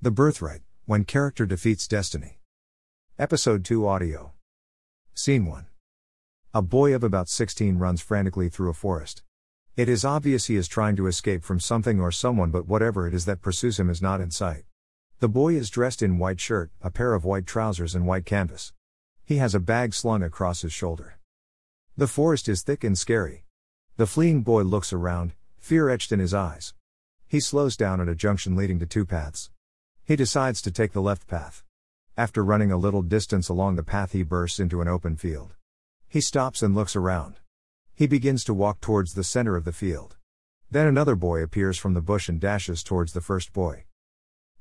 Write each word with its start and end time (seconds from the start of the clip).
The 0.00 0.12
Birthright 0.12 0.60
When 0.84 1.02
Character 1.02 1.44
Defeats 1.44 1.88
Destiny. 1.88 2.38
Episode 3.18 3.64
2 3.64 3.84
Audio. 3.84 4.32
Scene 5.12 5.44
1. 5.44 5.66
A 6.54 6.62
boy 6.62 6.94
of 6.94 7.02
about 7.02 7.28
16 7.28 7.78
runs 7.78 8.00
frantically 8.00 8.48
through 8.48 8.70
a 8.70 8.74
forest. 8.74 9.24
It 9.74 9.88
is 9.88 10.04
obvious 10.04 10.46
he 10.46 10.54
is 10.54 10.68
trying 10.68 10.94
to 10.94 11.08
escape 11.08 11.42
from 11.42 11.58
something 11.58 11.98
or 11.98 12.12
someone, 12.12 12.52
but 12.52 12.68
whatever 12.68 13.08
it 13.08 13.12
is 13.12 13.24
that 13.24 13.42
pursues 13.42 13.80
him 13.80 13.90
is 13.90 14.00
not 14.00 14.20
in 14.20 14.30
sight. 14.30 14.66
The 15.18 15.28
boy 15.28 15.56
is 15.56 15.68
dressed 15.68 16.00
in 16.00 16.18
white 16.18 16.38
shirt, 16.38 16.70
a 16.80 16.92
pair 16.92 17.12
of 17.12 17.24
white 17.24 17.44
trousers, 17.44 17.96
and 17.96 18.06
white 18.06 18.24
canvas. 18.24 18.72
He 19.24 19.38
has 19.38 19.52
a 19.52 19.58
bag 19.58 19.94
slung 19.94 20.22
across 20.22 20.62
his 20.62 20.72
shoulder. 20.72 21.18
The 21.96 22.06
forest 22.06 22.48
is 22.48 22.62
thick 22.62 22.84
and 22.84 22.96
scary. 22.96 23.46
The 23.96 24.06
fleeing 24.06 24.42
boy 24.42 24.62
looks 24.62 24.92
around, 24.92 25.32
fear 25.58 25.88
etched 25.88 26.12
in 26.12 26.20
his 26.20 26.34
eyes. 26.34 26.72
He 27.26 27.40
slows 27.40 27.76
down 27.76 28.00
at 28.00 28.08
a 28.08 28.14
junction 28.14 28.54
leading 28.54 28.78
to 28.78 28.86
two 28.86 29.04
paths. 29.04 29.50
He 30.08 30.16
decides 30.16 30.62
to 30.62 30.70
take 30.70 30.92
the 30.92 31.02
left 31.02 31.26
path. 31.26 31.64
After 32.16 32.42
running 32.42 32.72
a 32.72 32.78
little 32.78 33.02
distance 33.02 33.50
along 33.50 33.76
the 33.76 33.82
path, 33.82 34.12
he 34.12 34.22
bursts 34.22 34.58
into 34.58 34.80
an 34.80 34.88
open 34.88 35.16
field. 35.16 35.54
He 36.08 36.22
stops 36.22 36.62
and 36.62 36.74
looks 36.74 36.96
around. 36.96 37.40
He 37.94 38.06
begins 38.06 38.42
to 38.44 38.54
walk 38.54 38.80
towards 38.80 39.12
the 39.12 39.22
center 39.22 39.54
of 39.54 39.66
the 39.66 39.70
field. 39.70 40.16
Then 40.70 40.86
another 40.86 41.14
boy 41.14 41.42
appears 41.42 41.76
from 41.76 41.92
the 41.92 42.00
bush 42.00 42.26
and 42.26 42.40
dashes 42.40 42.82
towards 42.82 43.12
the 43.12 43.20
first 43.20 43.52
boy. 43.52 43.84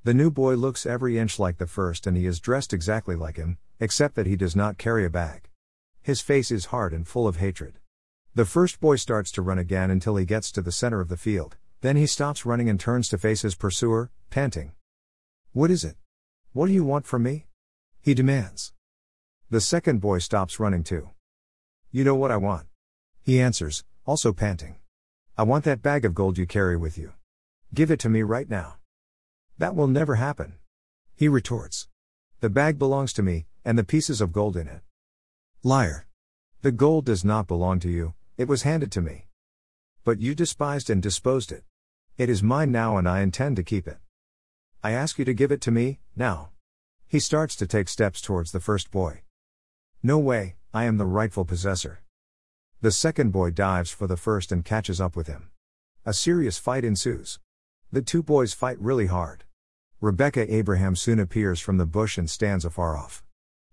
The 0.03 0.13
new 0.13 0.29
boy 0.29 0.55
looks 0.55 0.85
every 0.85 1.17
inch 1.17 1.39
like 1.39 1.59
the 1.59 1.65
first 1.65 2.05
and 2.05 2.17
he 2.17 2.25
is 2.25 2.41
dressed 2.41 2.73
exactly 2.73 3.15
like 3.15 3.37
him, 3.37 3.57
except 3.79 4.15
that 4.15 4.27
he 4.27 4.35
does 4.35 4.53
not 4.53 4.77
carry 4.77 5.05
a 5.05 5.09
bag. 5.09 5.47
His 6.01 6.19
face 6.19 6.51
is 6.51 6.75
hard 6.75 6.91
and 6.91 7.07
full 7.07 7.25
of 7.25 7.37
hatred. 7.37 7.79
The 8.35 8.43
first 8.43 8.81
boy 8.81 8.97
starts 8.97 9.31
to 9.31 9.41
run 9.41 9.59
again 9.59 9.91
until 9.91 10.17
he 10.17 10.25
gets 10.25 10.51
to 10.51 10.61
the 10.61 10.73
center 10.73 10.99
of 10.99 11.07
the 11.07 11.15
field, 11.15 11.55
then 11.79 11.95
he 11.95 12.05
stops 12.05 12.45
running 12.45 12.69
and 12.69 12.77
turns 12.77 13.07
to 13.07 13.17
face 13.17 13.43
his 13.43 13.55
pursuer, 13.55 14.11
panting. 14.29 14.73
What 15.57 15.71
is 15.71 15.83
it? 15.83 15.95
What 16.53 16.67
do 16.67 16.71
you 16.71 16.83
want 16.83 17.07
from 17.07 17.23
me? 17.23 17.47
He 17.99 18.13
demands. 18.13 18.73
The 19.49 19.59
second 19.59 20.01
boy 20.01 20.19
stops 20.19 20.59
running 20.59 20.83
too. 20.83 21.09
You 21.89 22.03
know 22.03 22.13
what 22.13 22.29
I 22.29 22.37
want. 22.37 22.67
He 23.23 23.41
answers, 23.41 23.83
also 24.05 24.33
panting. 24.33 24.75
I 25.35 25.41
want 25.41 25.63
that 25.63 25.81
bag 25.81 26.05
of 26.05 26.13
gold 26.13 26.37
you 26.37 26.45
carry 26.45 26.77
with 26.77 26.95
you. 26.95 27.13
Give 27.73 27.89
it 27.89 27.99
to 28.01 28.07
me 28.07 28.21
right 28.21 28.47
now. 28.47 28.75
That 29.57 29.75
will 29.75 29.87
never 29.87 30.17
happen. 30.17 30.57
He 31.15 31.27
retorts. 31.27 31.87
The 32.39 32.51
bag 32.51 32.77
belongs 32.77 33.11
to 33.13 33.23
me, 33.23 33.47
and 33.65 33.79
the 33.79 33.83
pieces 33.83 34.21
of 34.21 34.31
gold 34.31 34.57
in 34.57 34.67
it. 34.67 34.81
Liar. 35.63 36.05
The 36.61 36.71
gold 36.71 37.05
does 37.05 37.25
not 37.25 37.47
belong 37.47 37.79
to 37.79 37.89
you, 37.89 38.13
it 38.37 38.47
was 38.47 38.61
handed 38.61 38.91
to 38.91 39.01
me. 39.01 39.25
But 40.03 40.21
you 40.21 40.35
despised 40.35 40.91
and 40.91 41.01
disposed 41.01 41.51
it. 41.51 41.63
It 42.15 42.29
is 42.29 42.43
mine 42.43 42.71
now 42.71 42.97
and 42.97 43.09
I 43.09 43.21
intend 43.21 43.55
to 43.55 43.63
keep 43.63 43.87
it. 43.87 43.97
I 44.83 44.91
ask 44.91 45.17
you 45.17 45.25
to 45.25 45.33
give 45.33 45.51
it 45.51 45.61
to 45.61 45.71
me, 45.71 45.99
now. 46.15 46.49
He 47.07 47.19
starts 47.19 47.55
to 47.57 47.67
take 47.67 47.89
steps 47.89 48.21
towards 48.21 48.51
the 48.51 48.59
first 48.59 48.91
boy. 48.91 49.21
No 50.03 50.19
way, 50.19 50.55
I 50.73 50.85
am 50.85 50.97
the 50.97 51.05
rightful 51.05 51.45
possessor. 51.45 52.03
The 52.81 52.91
second 52.91 53.31
boy 53.31 53.49
dives 53.49 53.89
for 53.89 54.05
the 54.05 54.17
first 54.17 54.51
and 54.51 54.63
catches 54.63 55.01
up 55.01 55.15
with 55.15 55.27
him. 55.27 55.49
A 56.05 56.13
serious 56.13 56.57
fight 56.57 56.85
ensues. 56.85 57.39
The 57.91 58.01
two 58.01 58.21
boys 58.21 58.53
fight 58.53 58.79
really 58.79 59.07
hard. 59.07 59.45
Rebecca 59.99 60.53
Abraham 60.53 60.95
soon 60.95 61.19
appears 61.19 61.59
from 61.59 61.77
the 61.77 61.85
bush 61.87 62.17
and 62.17 62.29
stands 62.29 62.63
afar 62.63 62.95
off. 62.95 63.23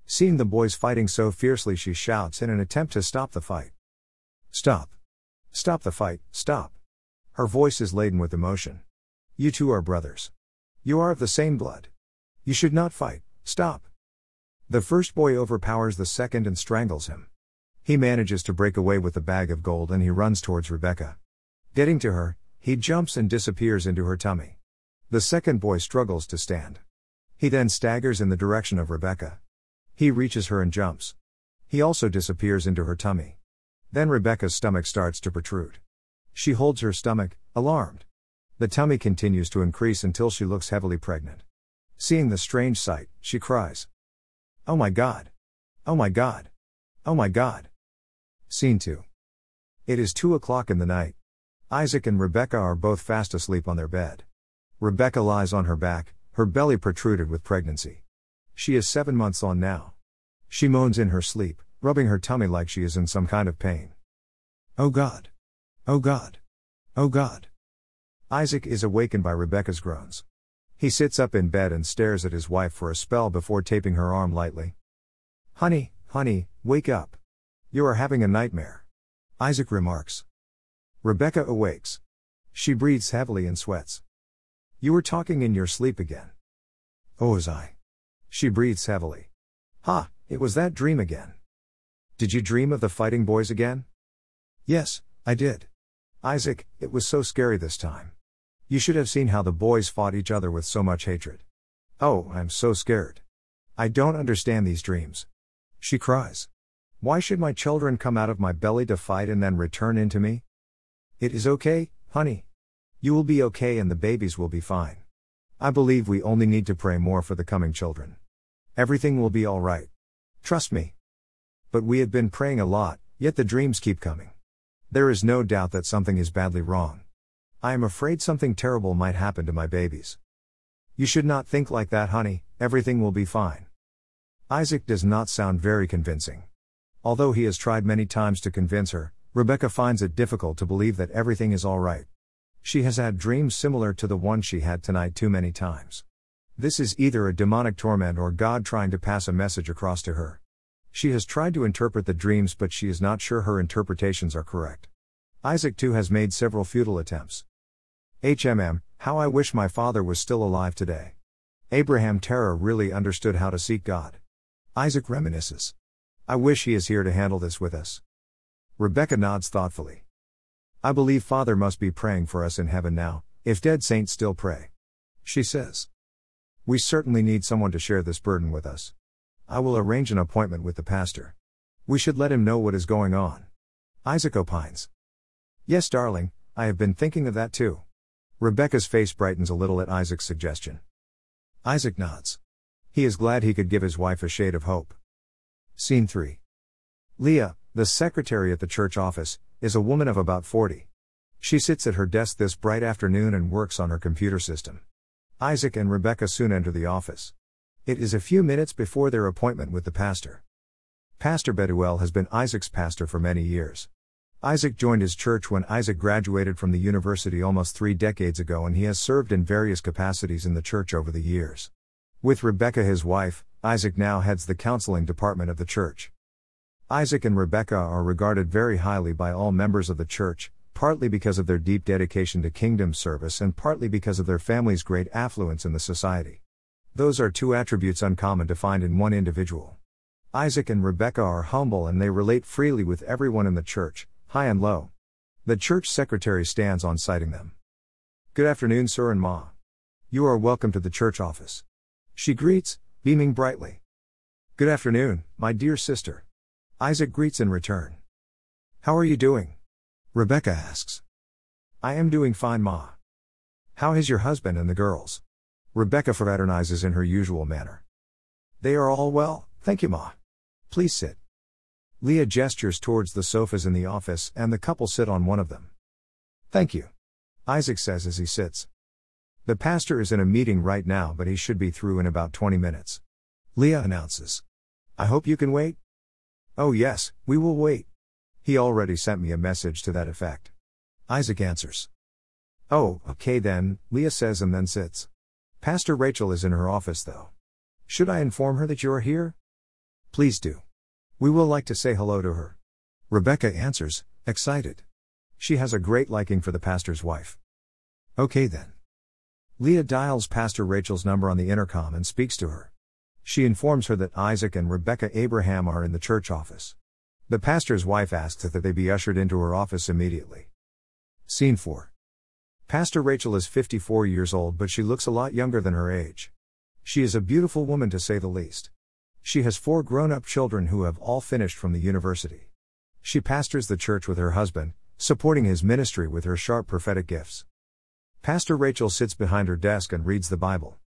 Seeing 0.07 0.39
the 0.39 0.45
boys 0.45 0.75
fighting 0.75 1.09
so 1.09 1.31
fiercely, 1.31 1.77
she 1.77 1.93
shouts 1.93 2.41
in 2.41 2.49
an 2.49 2.61
attempt 2.61 2.95
to 2.95 3.03
stop 3.03 3.33
the 3.33 3.41
fight. 3.41 3.73
Stop. 4.51 4.91
Stop 5.53 5.83
the 5.83 5.93
fight, 5.93 6.21
stop. 6.31 6.73
Her 7.33 7.47
voice 7.47 7.81
is 7.81 7.93
laden 7.93 8.19
with 8.19 8.33
emotion. 8.33 8.81
You 9.37 9.51
two 9.51 9.71
are 9.71 9.83
brothers. 9.83 10.31
You 10.87 11.01
are 11.01 11.11
of 11.11 11.19
the 11.19 11.27
same 11.27 11.57
blood. 11.57 11.89
You 12.45 12.53
should 12.53 12.75
not 12.75 12.93
fight, 12.93 13.23
stop. 13.43 13.87
The 14.69 14.83
first 14.83 15.15
boy 15.15 15.35
overpowers 15.35 15.97
the 15.97 16.05
second 16.05 16.47
and 16.47 16.59
strangles 16.59 17.07
him. 17.07 17.29
He 17.83 17.97
manages 17.97 18.43
to 18.43 18.53
break 18.53 18.77
away 18.77 18.99
with 18.99 19.15
the 19.15 19.23
bag 19.23 19.51
of 19.51 19.63
gold 19.63 19.91
and 19.91 20.03
he 20.03 20.11
runs 20.11 20.43
towards 20.43 20.71
Rebecca. 20.71 21.17
Getting 21.75 21.99
to 22.01 22.13
her, 22.13 22.37
he 22.61 22.77
jumps 22.77 23.17
and 23.17 23.31
disappears 23.31 23.87
into 23.87 24.05
her 24.05 24.19
tummy. 24.19 24.59
The 25.11 25.23
second 25.23 25.59
boy 25.59 25.79
struggles 25.79 26.27
to 26.27 26.37
stand. 26.37 26.81
He 27.35 27.49
then 27.49 27.71
staggers 27.71 28.21
in 28.21 28.29
the 28.29 28.37
direction 28.37 28.79
of 28.79 28.91
Rebecca. 28.91 29.41
He 29.95 30.11
reaches 30.11 30.49
her 30.49 30.61
and 30.61 30.71
jumps. 30.71 31.15
He 31.67 31.81
also 31.81 32.11
disappears 32.11 32.67
into 32.67 32.85
her 32.85 32.95
tummy. 32.95 33.39
Then 33.91 34.11
Rebecca's 34.11 34.55
stomach 34.55 34.85
starts 34.85 35.19
to 35.21 35.31
protrude. 35.31 35.79
She 36.35 36.53
holds 36.53 36.83
her 36.83 36.93
stomach, 36.93 37.39
alarmed. 37.57 38.05
The 38.59 38.69
tummy 38.69 38.99
continues 38.99 39.51
to 39.51 39.63
increase 39.63 40.05
until 40.05 40.31
she 40.31 40.45
looks 40.45 40.69
heavily 40.69 40.97
pregnant. 40.97 41.43
Seeing 41.99 42.29
the 42.29 42.39
strange 42.39 42.79
sight, 42.79 43.09
she 43.21 43.41
cries, 43.41 43.89
Oh 44.67 44.77
my 44.77 44.91
God! 44.91 45.31
Oh 45.87 45.97
my 45.97 46.09
God! 46.09 46.51
Oh 47.05 47.17
my 47.17 47.29
God! 47.29 47.69
Scene 48.49 48.79
2. 48.79 49.03
It 49.87 49.99
is 49.99 50.15
2 50.15 50.35
o'clock 50.35 50.71
in 50.71 50.79
the 50.79 50.87
night. 50.87 51.17
Isaac 51.71 52.07
and 52.07 52.21
Rebecca 52.21 52.57
are 52.57 52.77
both 52.77 53.01
fast 53.01 53.35
asleep 53.35 53.67
on 53.67 53.77
their 53.77 53.89
bed. 53.89 54.23
Rebecca 54.79 55.21
lies 55.21 55.53
on 55.53 55.65
her 55.65 55.77
back, 55.77 56.15
her 56.33 56.47
belly 56.47 56.77
protruded 56.77 57.29
with 57.29 57.43
pregnancy. 57.43 58.05
She 58.55 58.77
is 58.77 58.89
seven 58.89 59.17
months 59.17 59.43
on 59.43 59.59
now. 59.59 59.95
She 60.49 60.69
moans 60.69 60.99
in 60.99 61.09
her 61.09 61.23
sleep, 61.23 61.61
rubbing 61.81 62.07
her 62.07 62.21
tummy 62.21 62.47
like 62.47 62.69
she 62.69 62.85
is 62.85 62.97
in 62.97 63.09
some 63.09 63.27
kind 63.27 63.49
of 63.49 63.59
pain. 63.59 63.95
Oh 64.79 64.91
God! 64.91 65.31
Oh 65.89 65.99
God! 65.99 66.39
Oh 66.97 67.09
God! 67.09 67.49
Isaac 68.31 68.67
is 68.67 68.83
awakened 68.83 69.23
by 69.23 69.33
Rebecca's 69.33 69.81
groans. 69.81 70.25
He 70.77 70.89
sits 70.89 71.19
up 71.19 71.35
in 71.35 71.49
bed 71.51 71.73
and 71.73 71.87
stares 71.87 72.25
at 72.25 72.33
his 72.33 72.49
wife 72.49 72.73
for 72.73 72.91
a 72.91 72.97
spell 72.97 73.29
before 73.29 73.61
taping 73.61 73.95
her 73.95 74.15
arm 74.15 74.33
lightly. 74.33 74.75
Honey, 75.55 75.93
honey, 76.09 76.49
wake 76.65 76.89
up. 76.89 77.17
You 77.71 77.85
are 77.85 77.95
having 77.95 78.23
a 78.23 78.29
nightmare. 78.29 78.85
Isaac 79.41 79.71
remarks. 79.71 80.25
Rebecca 81.03 81.45
awakes. 81.45 82.01
She 82.51 82.73
breathes 82.73 83.11
heavily 83.11 83.47
and 83.47 83.59
sweats. 83.59 84.03
You 84.81 84.93
were 84.93 85.03
talking 85.03 85.43
in 85.43 85.55
your 85.55 85.67
sleep 85.67 86.01
again. 86.01 86.31
Oh, 87.21 87.33
was 87.33 87.47
I? 87.47 87.75
She 88.29 88.49
breathes 88.49 88.87
heavily. 88.87 89.29
Ha, 89.83 90.09
it 90.29 90.41
was 90.41 90.55
that 90.55 90.75
dream 90.75 90.99
again. 90.99 91.35
Did 92.17 92.33
you 92.33 92.41
dream 92.41 92.73
of 92.73 92.81
the 92.81 92.89
fighting 92.89 93.25
boys 93.25 93.51
again? 93.51 93.85
Yes, 94.65 95.03
I 95.27 95.35
did. 95.35 95.67
Isaac, 96.25 96.67
it 96.81 96.91
was 96.91 97.07
so 97.07 97.21
scary 97.21 97.59
this 97.59 97.77
time. 97.77 98.13
You 98.67 98.79
should 98.79 98.97
have 98.97 99.11
seen 99.11 99.29
how 99.29 99.43
the 99.43 99.53
boys 99.53 99.91
fought 99.91 100.15
each 100.15 100.31
other 100.31 100.51
with 100.51 100.65
so 100.65 100.83
much 100.83 101.05
hatred. 101.05 101.45
Oh, 102.01 102.31
I'm 102.33 102.49
so 102.49 102.73
scared. 102.73 103.21
I 103.77 103.89
don't 103.89 104.17
understand 104.17 104.67
these 104.67 104.81
dreams. 104.81 105.27
She 105.79 105.99
cries. 105.99 106.49
Why 107.01 107.21
should 107.21 107.39
my 107.39 107.53
children 107.53 107.99
come 107.99 108.17
out 108.17 108.31
of 108.31 108.41
my 108.41 108.53
belly 108.53 108.87
to 108.87 108.97
fight 108.97 109.29
and 109.29 109.43
then 109.43 109.59
return 109.59 109.99
into 109.99 110.19
me? 110.19 110.45
It 111.21 111.35
is 111.35 111.47
okay, 111.47 111.91
honey. 112.09 112.47
You 113.03 113.13
will 113.13 113.25
be 113.25 113.43
okay 113.43 113.77
and 113.77 113.91
the 113.91 113.95
babies 113.95 114.39
will 114.39 114.49
be 114.49 114.61
fine. 114.61 114.97
I 115.61 115.69
believe 115.69 116.09
we 116.09 116.23
only 116.23 116.47
need 116.47 116.67
to 116.69 116.75
pray 116.75 116.97
more 116.97 117.21
for 117.21 117.35
the 117.35 117.45
coming 117.45 117.75
children. 117.75 118.17
Everything 118.79 119.21
will 119.21 119.29
be 119.29 119.47
alright. 119.47 119.89
Trust 120.43 120.73
me. 120.73 120.95
But 121.71 121.85
we 121.85 121.99
have 121.99 122.11
been 122.11 122.31
praying 122.31 122.61
a 122.61 122.65
lot, 122.65 122.99
yet 123.19 123.37
the 123.37 123.45
dreams 123.45 123.79
keep 123.79 124.01
coming. 124.01 124.31
There 124.91 125.11
is 125.11 125.25
no 125.25 125.43
doubt 125.43 125.73
that 125.73 125.87
something 125.87 126.19
is 126.19 126.31
badly 126.31 126.61
wrong. 126.61 127.01
I 127.63 127.73
am 127.73 127.83
afraid 127.83 128.21
something 128.21 128.55
terrible 128.55 128.95
might 128.95 129.15
happen 129.15 129.47
to 129.47 129.53
my 129.53 129.67
babies. 129.67 130.19
You 130.97 131.07
should 131.07 131.25
not 131.25 131.49
think 131.49 131.71
like 131.71 131.91
that, 131.91 132.11
honey, 132.11 132.45
everything 132.61 133.01
will 133.01 133.11
be 133.11 133.25
fine. 133.25 133.67
Isaac 134.51 134.87
does 134.87 135.05
not 135.05 135.29
sound 135.29 135.61
very 135.61 135.89
convincing. 135.89 136.45
Although 137.03 137.33
he 137.33 137.45
has 137.45 137.57
tried 137.57 137.85
many 137.85 138.07
times 138.07 138.41
to 138.43 138.51
convince 138.51 138.93
her, 138.93 139.13
Rebecca 139.35 139.69
finds 139.69 140.03
it 140.03 140.15
difficult 140.15 140.57
to 140.59 140.67
believe 140.67 140.97
that 140.97 141.11
everything 141.11 141.53
is 141.53 141.65
alright. 141.65 142.05
She 142.63 142.85
has 142.85 142.97
had 142.99 143.19
dreams 143.19 143.55
similar 143.55 143.93
to 143.95 144.07
the 144.07 144.17
one 144.17 144.43
she 144.43 144.61
had 144.61 144.83
tonight 144.83 145.15
too 145.15 145.29
many 145.29 145.51
times. 145.51 146.05
This 146.57 146.79
is 146.79 146.95
either 146.99 147.27
a 147.27 147.35
demonic 147.35 147.77
torment 147.77 148.17
or 148.17 148.31
God 148.31 148.65
trying 148.65 148.93
to 148.93 148.99
pass 148.99 149.27
a 149.27 149.33
message 149.33 149.69
across 149.69 150.03
to 150.03 150.15
her. 150.15 150.41
She 150.97 151.11
has 151.11 151.25
tried 151.25 151.55
to 151.55 151.65
interpret 151.65 152.07
the 152.07 152.15
dreams, 152.15 152.55
but 152.55 152.73
she 152.73 152.89
is 152.89 153.01
not 153.01 153.21
sure 153.21 153.41
her 153.41 153.59
interpretations 153.59 154.37
are 154.37 154.45
correct. 154.45 154.87
Isaac 155.43 155.77
too 155.77 155.95
has 155.95 156.09
made 156.09 156.33
several 156.33 156.63
futile 156.63 156.99
attempts. 157.01 157.45
HMM, 158.23 158.81
how 158.99 159.19
I 159.19 159.27
wish 159.27 159.53
my 159.53 159.67
father 159.67 160.05
was 160.05 160.21
still 160.21 160.41
alive 160.41 160.77
today. 160.77 161.15
Abraham 161.73 162.21
Terra 162.21 162.55
really 162.55 162.93
understood 162.93 163.35
how 163.35 163.51
to 163.51 163.59
seek 163.59 163.83
God. 163.83 164.19
Isaac 164.77 165.07
reminisces. 165.07 165.75
I 166.29 166.37
wish 166.37 166.63
he 166.63 166.75
is 166.75 166.87
here 166.87 167.03
to 167.03 167.11
handle 167.11 167.41
this 167.41 167.61
with 167.61 167.75
us. 167.75 168.01
Rebecca 168.79 169.17
nods 169.17 169.49
thoughtfully. 169.49 170.05
I 170.85 170.93
believe 170.93 171.25
Father 171.25 171.57
must 171.57 171.81
be 171.81 171.91
praying 171.91 172.27
for 172.27 172.45
us 172.45 172.57
in 172.57 172.69
heaven 172.69 172.95
now, 172.95 173.25
if 173.45 173.61
dead 173.61 173.83
saints 173.83 174.13
still 174.13 174.33
pray. 174.33 174.69
She 175.25 175.43
says. 175.43 175.89
We 176.65 176.79
certainly 176.79 177.23
need 177.23 177.45
someone 177.45 177.73
to 177.73 177.81
share 177.81 178.05
this 178.05 178.21
burden 178.21 178.53
with 178.53 178.65
us. 178.65 178.95
I 179.49 179.59
will 179.59 179.77
arrange 179.77 180.11
an 180.11 180.19
appointment 180.19 180.63
with 180.63 180.77
the 180.77 180.83
pastor. 180.83 181.35
We 181.87 181.99
should 181.99 182.17
let 182.17 182.33
him 182.33 182.45
know 182.45 182.59
what 182.59 182.75
is 182.75 182.87
going 182.87 183.13
on. 183.13 183.45
Isaac 184.07 184.37
opines. 184.37 184.89
Yes, 185.67 185.91
darling, 185.91 186.33
I 186.57 186.65
have 186.67 186.79
been 186.79 186.95
thinking 186.95 187.27
of 187.27 187.35
that 187.35 187.53
too. 187.53 187.83
Rebecca's 188.41 188.87
face 188.87 189.13
brightens 189.13 189.51
a 189.51 189.55
little 189.55 189.81
at 189.83 189.91
Isaac's 189.91 190.25
suggestion. 190.25 190.81
Isaac 191.65 191.99
nods. 191.99 192.39
He 192.91 193.05
is 193.05 193.17
glad 193.17 193.43
he 193.43 193.55
could 193.55 193.69
give 193.69 193.83
his 193.83 193.99
wife 193.99 194.23
a 194.23 194.29
shade 194.29 194.55
of 194.55 194.65
hope. 194.65 194.95
Scene 195.77 196.07
3. 196.07 196.39
Leah, 197.19 197.57
the 197.75 197.87
secretary 197.87 198.51
at 198.51 198.61
the 198.61 198.67
church 198.67 198.97
office, 198.97 199.39
is 199.61 199.75
a 199.75 199.81
woman 199.81 200.09
of 200.09 200.17
about 200.17 200.45
40. 200.45 200.89
She 201.39 201.59
sits 201.59 201.87
at 201.87 201.97
her 201.97 202.07
desk 202.07 202.39
this 202.39 202.55
bright 202.55 202.83
afternoon 202.83 203.35
and 203.35 203.51
works 203.51 203.79
on 203.79 203.91
her 203.91 203.99
computer 203.99 204.39
system. 204.39 204.81
Isaac 205.41 205.77
and 205.77 205.91
Rebecca 205.91 206.29
soon 206.29 206.53
enter 206.53 206.71
the 206.71 206.87
office. 206.87 207.35
It 207.87 207.99
is 207.99 208.15
a 208.15 208.19
few 208.19 208.43
minutes 208.43 208.73
before 208.73 209.11
their 209.11 209.27
appointment 209.27 209.71
with 209.71 209.85
the 209.85 209.93
pastor. 209.93 210.43
Pastor 211.19 211.53
Bethuel 211.53 211.99
has 211.99 212.11
been 212.11 212.27
Isaac's 212.33 212.71
pastor 212.71 213.07
for 213.07 213.21
many 213.21 213.43
years. 213.43 213.91
Isaac 214.43 214.77
joined 214.77 215.03
his 215.03 215.15
church 215.15 215.51
when 215.51 215.67
Isaac 215.69 215.99
graduated 215.99 216.59
from 216.59 216.73
the 216.73 216.79
university 216.79 217.43
almost 217.43 217.77
three 217.77 217.93
decades 217.93 218.41
ago, 218.41 218.65
and 218.65 218.75
he 218.75 218.85
has 218.85 218.99
served 218.99 219.33
in 219.33 219.45
various 219.45 219.83
capacities 219.83 220.47
in 220.47 220.55
the 220.55 220.63
church 220.63 220.95
over 220.95 221.11
the 221.11 221.21
years. 221.21 221.71
With 222.23 222.43
Rebecca, 222.43 222.83
his 222.83 223.05
wife, 223.05 223.45
Isaac 223.63 223.99
now 223.99 224.21
heads 224.21 224.47
the 224.47 224.55
counseling 224.55 225.05
department 225.05 225.51
of 225.51 225.59
the 225.59 225.67
church. 225.67 226.11
Isaac 226.89 227.27
and 227.27 227.37
Rebecca 227.37 227.77
are 227.77 228.03
regarded 228.03 228.51
very 228.51 228.79
highly 228.79 229.13
by 229.13 229.31
all 229.31 229.53
members 229.53 229.91
of 229.91 229.99
the 229.99 230.07
church, 230.07 230.51
partly 230.73 231.09
because 231.09 231.39
of 231.39 231.47
their 231.47 231.59
deep 231.59 231.85
dedication 231.85 232.41
to 232.41 232.51
kingdom 232.51 232.95
service 232.95 233.43
and 233.43 233.55
partly 233.55 233.89
because 233.89 234.19
of 234.19 234.25
their 234.25 234.39
family's 234.39 234.83
great 234.83 235.09
affluence 235.13 235.67
in 235.67 235.75
the 235.75 235.79
society. 235.79 236.41
Those 236.97 237.19
are 237.19 237.29
two 237.29 237.57
attributes 237.57 238.03
uncommon 238.03 238.47
to 238.47 238.55
find 238.55 238.85
in 238.85 238.99
one 238.99 239.13
individual. 239.13 239.79
Isaac 240.33 240.71
and 240.71 240.85
Rebecca 240.85 241.23
are 241.23 241.43
humble 241.43 241.89
and 241.89 242.01
they 242.01 242.09
relate 242.09 242.47
freely 242.47 242.85
with 242.85 243.03
everyone 243.03 243.49
in 243.49 243.55
the 243.55 243.63
church, 243.63 244.07
high 244.29 244.47
and 244.47 244.61
low. 244.61 244.91
The 245.45 245.57
church 245.57 245.91
secretary 245.91 246.47
stands 246.47 246.85
on 246.85 246.99
citing 246.99 247.33
them. 247.33 247.57
Good 248.35 248.47
afternoon, 248.47 248.87
sir 248.87 249.11
and 249.11 249.21
ma. 249.21 249.47
You 250.09 250.25
are 250.25 250.39
welcome 250.39 250.71
to 250.71 250.79
the 250.79 250.89
church 250.89 251.21
office. 251.21 251.65
She 252.15 252.33
greets, 252.33 252.79
beaming 253.03 253.33
brightly. 253.33 253.81
Good 254.57 254.69
afternoon, 254.69 255.25
my 255.37 255.53
dear 255.53 255.77
sister. 255.77 256.25
Isaac 256.81 257.11
greets 257.11 257.41
in 257.41 257.51
return. 257.51 257.97
How 258.83 258.97
are 258.97 259.05
you 259.05 259.17
doing? 259.17 259.55
Rebecca 260.15 260.53
asks. 260.53 261.03
I 261.83 261.95
am 261.95 262.09
doing 262.09 262.35
fine, 262.35 262.63
ma. 262.63 262.91
How 263.79 263.95
is 263.95 264.09
your 264.09 264.19
husband 264.19 264.57
and 264.57 264.71
the 264.71 264.75
girls? 264.77 265.23
Rebecca 265.75 266.13
fraternizes 266.13 266.85
in 266.85 266.93
her 266.93 267.03
usual 267.03 267.45
manner. 267.45 267.83
They 268.61 268.77
are 268.77 268.89
all 268.89 269.11
well, 269.11 269.49
thank 269.61 269.83
you, 269.83 269.89
ma. 269.89 270.13
Please 270.71 270.95
sit. 270.95 271.17
Leah 272.01 272.27
gestures 272.27 272.79
towards 272.79 273.13
the 273.13 273.25
sofas 273.25 273.67
in 273.67 273.73
the 273.73 273.85
office, 273.85 274.31
and 274.37 274.53
the 274.53 274.59
couple 274.59 274.87
sit 274.87 275.09
on 275.09 275.27
one 275.27 275.41
of 275.41 275.49
them. 275.49 275.71
Thank 276.53 276.75
you. 276.75 276.91
Isaac 277.49 277.81
says 277.81 278.07
as 278.07 278.19
he 278.19 278.27
sits. 278.27 278.69
The 279.47 279.57
pastor 279.57 280.01
is 280.01 280.13
in 280.13 280.21
a 280.21 280.25
meeting 280.25 280.63
right 280.63 280.87
now, 280.87 281.13
but 281.17 281.27
he 281.27 281.35
should 281.35 281.59
be 281.59 281.73
through 281.73 281.99
in 281.99 282.07
about 282.07 282.33
20 282.33 282.57
minutes. 282.57 283.01
Leah 283.57 283.83
announces. 283.83 284.45
I 284.97 285.07
hope 285.07 285.27
you 285.27 285.37
can 285.37 285.51
wait? 285.51 285.77
Oh, 286.57 286.71
yes, 286.71 287.11
we 287.27 287.37
will 287.37 287.57
wait. 287.57 287.87
He 288.45 288.57
already 288.57 288.95
sent 288.95 289.21
me 289.21 289.33
a 289.33 289.37
message 289.37 289.83
to 289.83 289.93
that 289.93 290.07
effect. 290.07 290.53
Isaac 291.11 291.41
answers. 291.41 291.89
Oh, 292.71 293.01
okay 293.11 293.41
then, 293.41 293.79
Leah 293.91 294.13
says 294.13 294.41
and 294.41 294.55
then 294.55 294.69
sits. 294.69 295.09
Pastor 295.65 295.97
Rachel 295.97 296.31
is 296.31 296.45
in 296.45 296.53
her 296.53 296.69
office 296.69 297.03
though. 297.03 297.31
Should 297.87 298.11
I 298.11 298.21
inform 298.21 298.59
her 298.59 298.67
that 298.67 298.83
you 298.83 298.93
are 298.93 299.01
here? 299.01 299.35
Please 300.13 300.39
do. 300.39 300.61
We 301.19 301.31
will 301.31 301.47
like 301.47 301.65
to 301.65 301.75
say 301.75 301.95
hello 301.95 302.21
to 302.21 302.35
her. 302.35 302.59
Rebecca 303.09 303.51
answers, 303.57 304.05
excited. 304.27 304.83
She 305.39 305.57
has 305.57 305.73
a 305.73 305.79
great 305.79 306.11
liking 306.11 306.43
for 306.43 306.53
the 306.53 306.59
pastor's 306.59 307.03
wife. 307.03 307.39
Okay 308.19 308.47
then. 308.47 308.75
Leah 309.59 309.85
dials 309.85 310.27
Pastor 310.27 310.67
Rachel's 310.67 311.07
number 311.07 311.31
on 311.31 311.39
the 311.39 311.49
intercom 311.49 311.95
and 311.95 312.07
speaks 312.07 312.37
to 312.37 312.51
her. 312.51 312.71
She 313.23 313.47
informs 313.47 313.87
her 313.87 313.97
that 313.97 314.19
Isaac 314.19 314.55
and 314.55 314.71
Rebecca 314.71 315.09
Abraham 315.19 315.67
are 315.67 315.83
in 315.83 315.93
the 315.93 315.99
church 315.99 316.31
office. 316.31 316.75
The 317.31 317.39
pastor's 317.39 317.87
wife 317.87 318.13
asks 318.13 318.43
that 318.43 318.63
they 318.63 318.73
be 318.73 318.91
ushered 318.91 319.17
into 319.17 319.39
her 319.39 319.55
office 319.55 319.89
immediately. 319.89 320.49
Scene 321.27 321.57
4. 321.57 321.94
Pastor 322.67 323.03
Rachel 323.03 323.37
is 323.37 323.47
54 323.47 324.07
years 324.07 324.33
old, 324.33 324.57
but 324.57 324.71
she 324.71 324.83
looks 324.83 325.07
a 325.07 325.11
lot 325.11 325.35
younger 325.35 325.61
than 325.61 325.75
her 325.75 325.93
age. 325.93 326.33
She 326.83 327.03
is 327.03 327.15
a 327.15 327.21
beautiful 327.21 327.67
woman 327.67 327.91
to 327.91 328.01
say 328.01 328.19
the 328.19 328.27
least. 328.27 328.71
She 329.23 329.43
has 329.43 329.59
four 329.59 329.83
grown 329.83 330.11
up 330.11 330.25
children 330.25 330.69
who 330.69 330.85
have 330.85 330.99
all 330.99 331.21
finished 331.21 331.59
from 331.59 331.73
the 331.73 331.79
university. 331.79 332.49
She 333.03 333.21
pastors 333.21 333.69
the 333.69 333.77
church 333.77 334.09
with 334.09 334.17
her 334.17 334.31
husband, 334.31 334.73
supporting 334.97 335.45
his 335.45 335.63
ministry 335.63 336.09
with 336.09 336.25
her 336.25 336.39
sharp 336.39 336.67
prophetic 336.67 337.07
gifts. 337.07 337.45
Pastor 338.23 338.57
Rachel 338.57 338.89
sits 338.89 339.15
behind 339.15 339.47
her 339.49 339.57
desk 339.57 339.93
and 339.93 340.07
reads 340.07 340.31
the 340.31 340.39
Bible. 340.39 340.79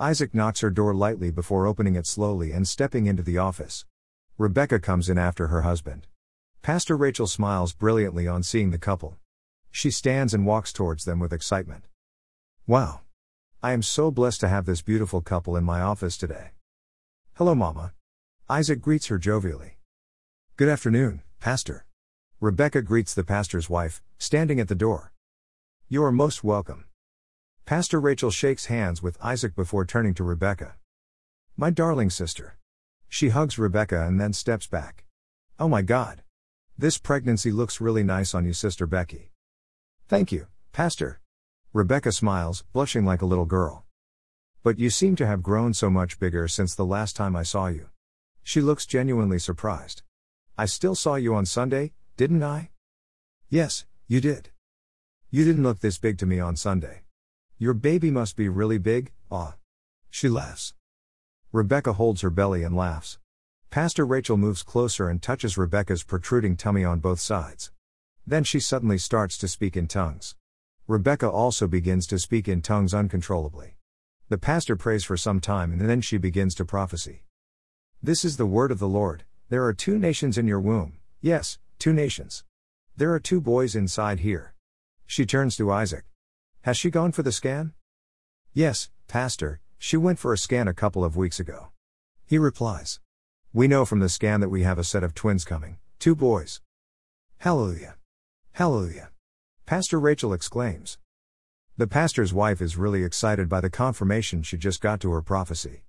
Isaac 0.00 0.34
knocks 0.34 0.60
her 0.60 0.70
door 0.70 0.94
lightly 0.94 1.30
before 1.30 1.66
opening 1.66 1.94
it 1.94 2.06
slowly 2.06 2.50
and 2.50 2.66
stepping 2.66 3.06
into 3.06 3.22
the 3.22 3.38
office. 3.38 3.86
Rebecca 4.36 4.80
comes 4.80 5.08
in 5.08 5.16
after 5.16 5.46
her 5.46 5.62
husband. 5.62 6.08
Pastor 6.60 6.96
Rachel 6.96 7.28
smiles 7.28 7.72
brilliantly 7.72 8.26
on 8.26 8.42
seeing 8.42 8.72
the 8.72 8.78
couple. 8.78 9.16
She 9.70 9.90
stands 9.90 10.34
and 10.34 10.46
walks 10.46 10.72
towards 10.72 11.04
them 11.04 11.20
with 11.20 11.32
excitement. 11.32 11.84
Wow! 12.66 13.00
I 13.62 13.72
am 13.72 13.82
so 13.82 14.10
blessed 14.10 14.40
to 14.40 14.48
have 14.48 14.66
this 14.66 14.82
beautiful 14.82 15.20
couple 15.20 15.56
in 15.56 15.64
my 15.64 15.80
office 15.80 16.16
today. 16.16 16.52
Hello, 17.34 17.54
Mama. 17.54 17.92
Isaac 18.48 18.80
greets 18.80 19.06
her 19.06 19.18
jovially. 19.18 19.72
Good 20.56 20.68
afternoon, 20.68 21.22
Pastor. 21.38 21.86
Rebecca 22.40 22.82
greets 22.82 23.14
the 23.14 23.22
pastor's 23.22 23.70
wife, 23.70 24.02
standing 24.18 24.60
at 24.60 24.68
the 24.68 24.74
door. 24.74 25.12
You 25.88 26.02
are 26.04 26.12
most 26.12 26.42
welcome. 26.42 26.86
Pastor 27.64 28.00
Rachel 28.00 28.30
shakes 28.30 28.66
hands 28.66 29.02
with 29.02 29.16
Isaac 29.22 29.54
before 29.54 29.84
turning 29.84 30.14
to 30.14 30.24
Rebecca. 30.24 30.74
My 31.56 31.70
darling 31.70 32.10
sister. 32.10 32.56
She 33.08 33.28
hugs 33.28 33.58
Rebecca 33.58 34.06
and 34.06 34.20
then 34.20 34.32
steps 34.32 34.66
back. 34.66 35.04
Oh 35.58 35.68
my 35.68 35.82
God. 35.82 36.22
This 36.78 36.98
pregnancy 36.98 37.52
looks 37.52 37.80
really 37.80 38.02
nice 38.02 38.34
on 38.34 38.44
you, 38.44 38.52
Sister 38.52 38.86
Becky. 38.86 39.29
Thank 40.10 40.32
you, 40.32 40.48
Pastor. 40.72 41.20
Rebecca 41.72 42.10
smiles, 42.10 42.64
blushing 42.72 43.04
like 43.04 43.22
a 43.22 43.26
little 43.26 43.44
girl. 43.44 43.84
But 44.64 44.76
you 44.76 44.90
seem 44.90 45.14
to 45.14 45.24
have 45.24 45.40
grown 45.40 45.72
so 45.72 45.88
much 45.88 46.18
bigger 46.18 46.48
since 46.48 46.74
the 46.74 46.84
last 46.84 47.14
time 47.14 47.36
I 47.36 47.44
saw 47.44 47.68
you. 47.68 47.90
She 48.42 48.60
looks 48.60 48.86
genuinely 48.86 49.38
surprised. 49.38 50.02
I 50.58 50.66
still 50.66 50.96
saw 50.96 51.14
you 51.14 51.36
on 51.36 51.46
Sunday, 51.46 51.92
didn't 52.16 52.42
I? 52.42 52.70
Yes, 53.50 53.86
you 54.08 54.20
did. 54.20 54.50
You 55.30 55.44
didn't 55.44 55.62
look 55.62 55.78
this 55.78 55.98
big 55.98 56.18
to 56.18 56.26
me 56.26 56.40
on 56.40 56.56
Sunday. 56.56 57.02
Your 57.56 57.72
baby 57.72 58.10
must 58.10 58.34
be 58.34 58.48
really 58.48 58.78
big, 58.78 59.12
ah. 59.30 59.54
She 60.10 60.28
laughs. 60.28 60.74
Rebecca 61.52 61.92
holds 61.92 62.22
her 62.22 62.30
belly 62.30 62.64
and 62.64 62.74
laughs. 62.74 63.20
Pastor 63.70 64.04
Rachel 64.04 64.36
moves 64.36 64.64
closer 64.64 65.08
and 65.08 65.22
touches 65.22 65.56
Rebecca's 65.56 66.02
protruding 66.02 66.56
tummy 66.56 66.82
on 66.84 66.98
both 66.98 67.20
sides. 67.20 67.70
Then 68.26 68.44
she 68.44 68.60
suddenly 68.60 68.98
starts 68.98 69.36
to 69.38 69.48
speak 69.48 69.76
in 69.76 69.86
tongues. 69.86 70.36
Rebecca 70.86 71.28
also 71.28 71.66
begins 71.66 72.06
to 72.08 72.18
speak 72.18 72.48
in 72.48 72.62
tongues 72.62 72.94
uncontrollably. 72.94 73.76
The 74.28 74.38
pastor 74.38 74.76
prays 74.76 75.04
for 75.04 75.16
some 75.16 75.40
time 75.40 75.72
and 75.72 75.88
then 75.88 76.00
she 76.00 76.18
begins 76.18 76.54
to 76.56 76.64
prophesy. 76.64 77.24
This 78.02 78.24
is 78.24 78.36
the 78.36 78.46
word 78.46 78.70
of 78.70 78.78
the 78.78 78.88
Lord 78.88 79.24
there 79.50 79.64
are 79.64 79.74
two 79.74 79.98
nations 79.98 80.38
in 80.38 80.46
your 80.46 80.60
womb, 80.60 80.98
yes, 81.20 81.58
two 81.80 81.92
nations. 81.92 82.44
There 82.96 83.12
are 83.12 83.18
two 83.18 83.40
boys 83.40 83.74
inside 83.74 84.20
here. 84.20 84.54
She 85.06 85.26
turns 85.26 85.56
to 85.56 85.72
Isaac. 85.72 86.04
Has 86.62 86.76
she 86.76 86.88
gone 86.88 87.10
for 87.10 87.24
the 87.24 87.32
scan? 87.32 87.72
Yes, 88.54 88.90
Pastor, 89.08 89.58
she 89.76 89.96
went 89.96 90.20
for 90.20 90.32
a 90.32 90.38
scan 90.38 90.68
a 90.68 90.72
couple 90.72 91.04
of 91.04 91.16
weeks 91.16 91.40
ago. 91.40 91.70
He 92.24 92.38
replies. 92.38 93.00
We 93.52 93.66
know 93.66 93.84
from 93.84 93.98
the 93.98 94.08
scan 94.08 94.38
that 94.38 94.50
we 94.50 94.62
have 94.62 94.78
a 94.78 94.84
set 94.84 95.02
of 95.02 95.16
twins 95.16 95.44
coming, 95.44 95.78
two 95.98 96.14
boys. 96.14 96.60
Hallelujah! 97.38 97.96
Hallelujah! 98.60 99.08
Pastor 99.64 99.98
Rachel 99.98 100.34
exclaims. 100.34 100.98
The 101.78 101.86
pastor's 101.86 102.34
wife 102.34 102.60
is 102.60 102.76
really 102.76 103.04
excited 103.04 103.48
by 103.48 103.62
the 103.62 103.70
confirmation 103.70 104.42
she 104.42 104.58
just 104.58 104.82
got 104.82 105.00
to 105.00 105.10
her 105.12 105.22
prophecy. 105.22 105.84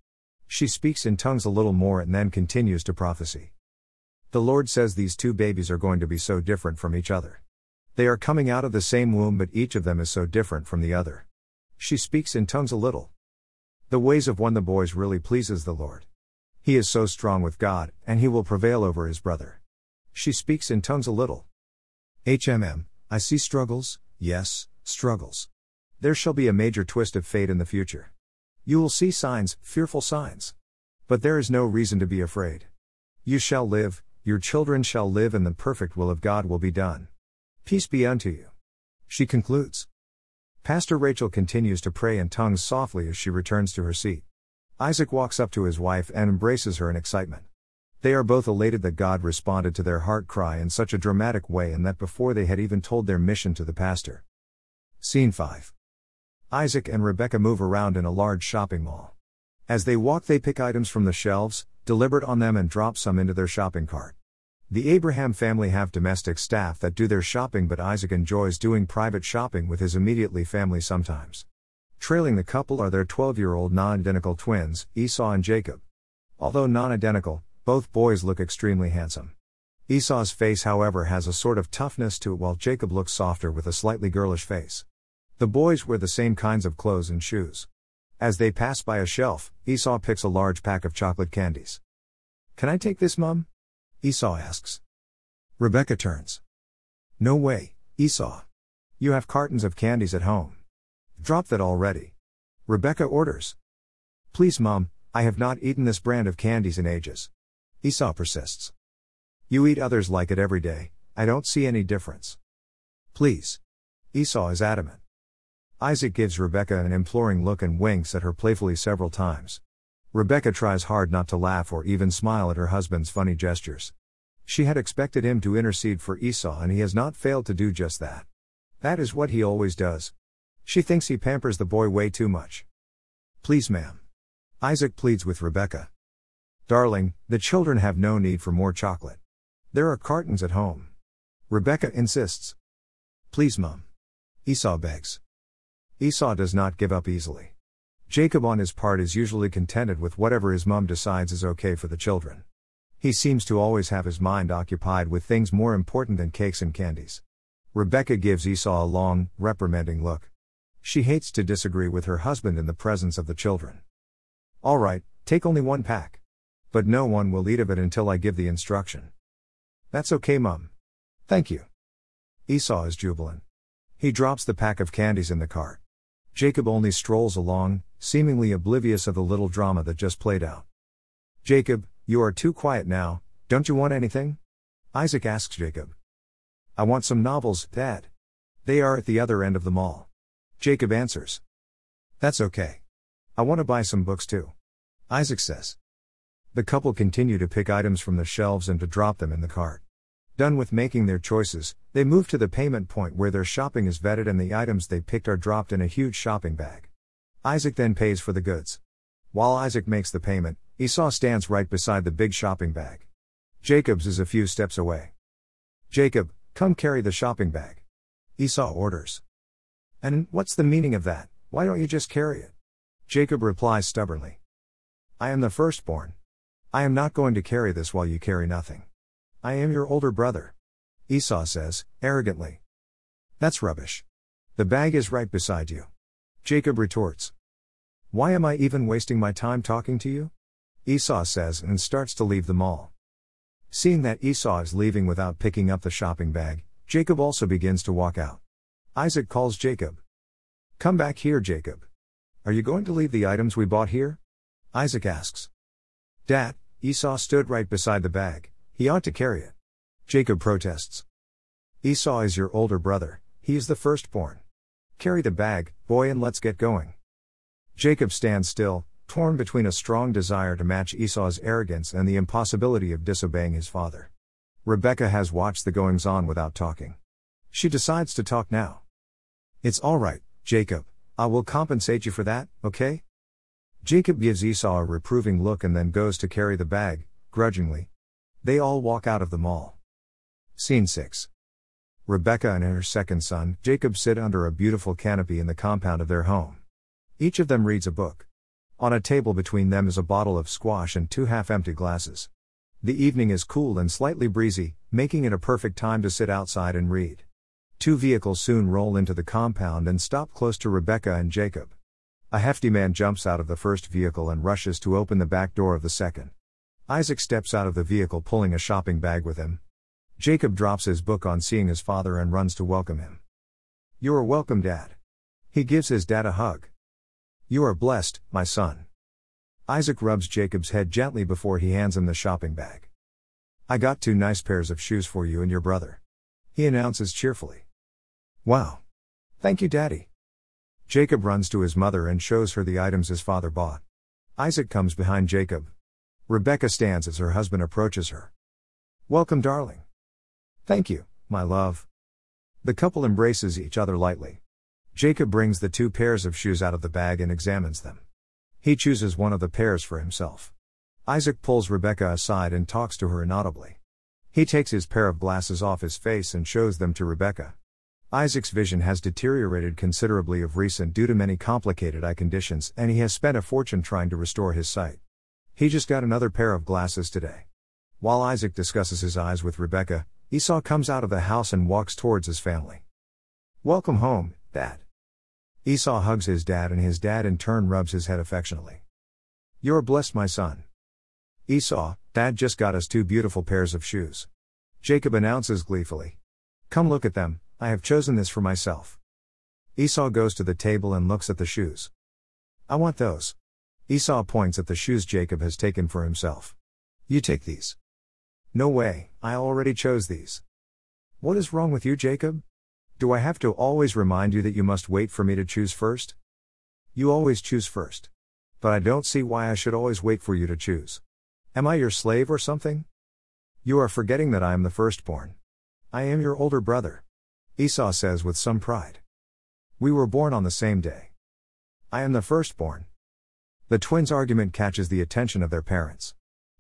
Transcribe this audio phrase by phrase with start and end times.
[0.48, 3.52] She speaks in tongues a little more and then continues to prophecy.
[4.32, 7.42] The Lord says these two babies are going to be so different from each other.
[7.98, 10.66] They are coming out of the same womb, but each of them is so different
[10.66, 11.26] from the other.
[11.78, 13.10] She speaks in tongues a little.
[13.90, 16.06] The ways of one the boys really pleases the Lord.
[16.62, 19.60] He is so strong with God, and he will prevail over his brother.
[20.14, 21.48] She speaks in tongues a little.
[22.24, 25.50] HMM, I see struggles, yes, struggles.
[26.00, 28.12] There shall be a major twist of fate in the future.
[28.64, 30.54] You will see signs, fearful signs.
[31.08, 32.66] But there is no reason to be afraid.
[33.24, 36.70] You shall live, your children shall live, and the perfect will of God will be
[36.70, 37.08] done.
[37.66, 38.52] Peace be unto you.
[39.08, 39.88] She concludes.
[40.62, 44.22] Pastor Rachel continues to pray in tongues softly as she returns to her seat.
[44.80, 47.46] Isaac walks up to his wife and embraces her in excitement.
[48.02, 51.52] They are both elated that God responded to their heart cry in such a dramatic
[51.52, 54.24] way and that before they had even told their mission to the pastor.
[55.00, 55.72] Scene 5.
[56.52, 59.16] Isaac and Rebecca move around in a large shopping mall.
[59.70, 63.20] As they walk, they pick items from the shelves, deliberate on them, and drop some
[63.20, 64.16] into their shopping cart.
[64.72, 69.24] The Abraham family have domestic staff that do their shopping, but Isaac enjoys doing private
[69.24, 71.46] shopping with his immediately family sometimes.
[72.00, 75.82] Trailing the couple are their 12 year old non identical twins, Esau and Jacob.
[76.40, 79.36] Although non identical, both boys look extremely handsome.
[79.88, 83.68] Esau's face, however, has a sort of toughness to it, while Jacob looks softer with
[83.68, 84.86] a slightly girlish face.
[85.38, 87.68] The boys wear the same kinds of clothes and shoes.
[88.20, 91.82] As they pass by a shelf, Esau picks a large pack of chocolate candies.
[92.56, 93.48] Can I take this, Mum?
[94.02, 94.82] Esau asks.
[95.60, 96.42] Rebecca turns.
[97.20, 98.44] No way, Esau.
[98.98, 100.56] You have cartons of candies at home.
[101.22, 102.14] Drop that already.
[102.66, 103.56] Rebecca orders.
[104.34, 107.30] Please, Mom, I have not eaten this brand of candies in ages.
[107.84, 108.72] Esau persists.
[109.50, 112.38] You eat others like it every day, I don't see any difference.
[113.16, 113.60] Please.
[114.14, 115.00] Esau is adamant.
[115.82, 119.62] Isaac gives Rebecca an imploring look and winks at her playfully several times.
[120.14, 123.94] Rebecca tries hard not to laugh or even smile at her husband's funny gestures.
[124.46, 127.72] She had expected him to intercede for Esau and he has not failed to do
[127.72, 128.28] just that.
[128.82, 130.14] That is what he always does.
[130.64, 132.64] She thinks he pampers the boy way too much.
[133.42, 134.02] Please, ma'am.
[134.62, 135.91] Isaac pleads with Rebecca.
[136.72, 139.18] Darling, the children have no need for more chocolate.
[139.74, 140.88] There are cartons at home.
[141.50, 142.56] Rebecca insists.
[143.30, 143.84] Please, mum.
[144.46, 145.20] Esau begs.
[146.00, 147.56] Esau does not give up easily.
[148.08, 151.90] Jacob, on his part, is usually contented with whatever his mum decides is okay for
[151.90, 152.46] the children.
[152.98, 156.74] He seems to always have his mind occupied with things more important than cakes and
[156.74, 157.22] candies.
[157.74, 160.32] Rebecca gives Esau a long, reprimanding look.
[160.82, 163.82] She hates to disagree with her husband in the presence of the children.
[164.64, 166.21] All right, take only one pack.
[166.72, 169.12] But no one will eat of it until I give the instruction.
[169.92, 170.70] That's okay, Mum.
[171.28, 171.66] Thank you.
[172.48, 173.42] Esau is jubilant.
[173.98, 175.80] He drops the pack of candies in the cart.
[176.34, 180.64] Jacob only strolls along, seemingly oblivious of the little drama that just played out.
[181.44, 184.38] Jacob, you are too quiet now, don't you want anything?
[184.96, 185.94] Isaac asks Jacob.
[186.78, 188.08] I want some novels, Dad.
[188.66, 190.10] They are at the other end of the mall.
[190.60, 191.42] Jacob answers.
[192.20, 192.82] That's okay.
[193.38, 194.54] I want to buy some books too.
[195.10, 195.78] Isaac says.
[196.54, 199.48] The couple continue to pick items from the shelves and to drop them in the
[199.48, 199.82] cart.
[200.36, 204.00] Done with making their choices, they move to the payment point where their shopping is
[204.00, 206.90] vetted and the items they picked are dropped in a huge shopping bag.
[207.46, 208.82] Isaac then pays for the goods.
[209.32, 213.06] While Isaac makes the payment, Esau stands right beside the big shopping bag.
[213.62, 215.14] Jacob's is a few steps away.
[215.90, 217.82] Jacob, come carry the shopping bag.
[218.38, 219.22] Esau orders.
[220.04, 221.30] And what's the meaning of that?
[221.50, 222.52] Why don't you just carry it?
[223.08, 224.42] Jacob replies stubbornly.
[225.18, 226.14] I am the firstborn.
[226.74, 228.84] I am not going to carry this while you carry nothing.
[229.44, 230.54] I am your older brother.
[231.10, 232.62] Esau says, arrogantly.
[233.40, 234.06] That's rubbish.
[234.56, 235.88] The bag is right beside you.
[236.46, 237.34] Jacob retorts.
[238.12, 240.32] Why am I even wasting my time talking to you?
[240.86, 242.94] Esau says and starts to leave the mall.
[243.70, 247.92] Seeing that Esau is leaving without picking up the shopping bag, Jacob also begins to
[247.92, 248.40] walk out.
[248.96, 250.00] Isaac calls Jacob.
[250.80, 251.86] Come back here, Jacob.
[252.46, 254.20] Are you going to leave the items we bought here?
[254.74, 255.50] Isaac asks.
[256.28, 259.54] Dad, Esau stood right beside the bag, he ought to carry it.
[260.08, 261.06] Jacob protests.
[261.84, 264.40] Esau is your older brother, he is the firstborn.
[265.00, 266.94] Carry the bag, boy, and let's get going.
[267.76, 272.92] Jacob stands still, torn between a strong desire to match Esau's arrogance and the impossibility
[272.92, 274.12] of disobeying his father.
[274.64, 276.96] Rebecca has watched the goings on without talking.
[277.50, 278.82] She decides to talk now.
[279.64, 280.86] It's alright, Jacob,
[281.18, 283.04] I will compensate you for that, okay?
[283.84, 287.90] Jacob gives Esau a reproving look and then goes to carry the bag, grudgingly.
[288.44, 289.80] They all walk out of the mall.
[290.56, 291.30] Scene 6.
[292.06, 296.08] Rebecca and her second son, Jacob, sit under a beautiful canopy in the compound of
[296.08, 296.58] their home.
[297.18, 298.28] Each of them reads a book.
[298.80, 302.30] On a table between them is a bottle of squash and two half empty glasses.
[302.84, 306.76] The evening is cool and slightly breezy, making it a perfect time to sit outside
[306.76, 307.24] and read.
[307.80, 311.74] Two vehicles soon roll into the compound and stop close to Rebecca and Jacob.
[312.34, 315.54] A hefty man jumps out of the first vehicle and rushes to open the back
[315.54, 316.32] door of the second.
[316.88, 319.60] Isaac steps out of the vehicle pulling a shopping bag with him.
[320.18, 323.20] Jacob drops his book on seeing his father and runs to welcome him.
[324.00, 324.96] You are welcome, Dad.
[325.50, 326.70] He gives his dad a hug.
[327.50, 328.86] You are blessed, my son.
[329.68, 332.88] Isaac rubs Jacob's head gently before he hands him the shopping bag.
[333.68, 336.00] I got two nice pairs of shoes for you and your brother.
[336.54, 337.66] He announces cheerfully.
[338.46, 338.80] Wow.
[339.42, 340.11] Thank you, Daddy.
[340.92, 343.82] Jacob runs to his mother and shows her the items his father bought.
[344.38, 345.70] Isaac comes behind Jacob.
[346.28, 348.34] Rebecca stands as her husband approaches her.
[349.08, 349.84] Welcome, darling.
[350.66, 351.88] Thank you, my love.
[352.66, 354.42] The couple embraces each other lightly.
[354.94, 358.02] Jacob brings the two pairs of shoes out of the bag and examines them.
[358.60, 360.52] He chooses one of the pairs for himself.
[361.08, 363.78] Isaac pulls Rebecca aside and talks to her inaudibly.
[364.30, 367.54] He takes his pair of glasses off his face and shows them to Rebecca.
[368.14, 373.00] Isaac's vision has deteriorated considerably of recent due to many complicated eye conditions, and he
[373.00, 374.98] has spent a fortune trying to restore his sight.
[375.56, 377.46] He just got another pair of glasses today.
[378.02, 381.96] While Isaac discusses his eyes with Rebecca, Esau comes out of the house and walks
[381.96, 382.84] towards his family.
[383.64, 384.80] Welcome home, Dad.
[385.64, 388.82] Esau hugs his dad, and his dad in turn rubs his head affectionately.
[389.62, 390.66] You're blessed, my son.
[391.48, 394.28] Esau, Dad just got us two beautiful pairs of shoes.
[394.82, 396.18] Jacob announces gleefully.
[396.70, 398.98] Come look at them, I have chosen this for myself.
[399.78, 401.92] Esau goes to the table and looks at the shoes.
[402.68, 403.36] I want those.
[403.88, 406.56] Esau points at the shoes Jacob has taken for himself.
[407.08, 407.78] You take these.
[408.52, 410.42] No way, I already chose these.
[411.20, 412.42] What is wrong with you, Jacob?
[412.98, 415.72] Do I have to always remind you that you must wait for me to choose
[415.72, 416.16] first?
[416.96, 418.10] You always choose first.
[418.60, 421.00] But I don't see why I should always wait for you to choose.
[421.56, 422.86] Am I your slave or something?
[423.64, 425.36] You are forgetting that I am the firstborn.
[425.94, 427.04] I am your older brother.
[427.62, 429.02] Esau says with some pride.
[429.80, 431.12] We were born on the same day.
[431.92, 432.86] I am the firstborn.
[433.70, 436.16] The twins' argument catches the attention of their parents.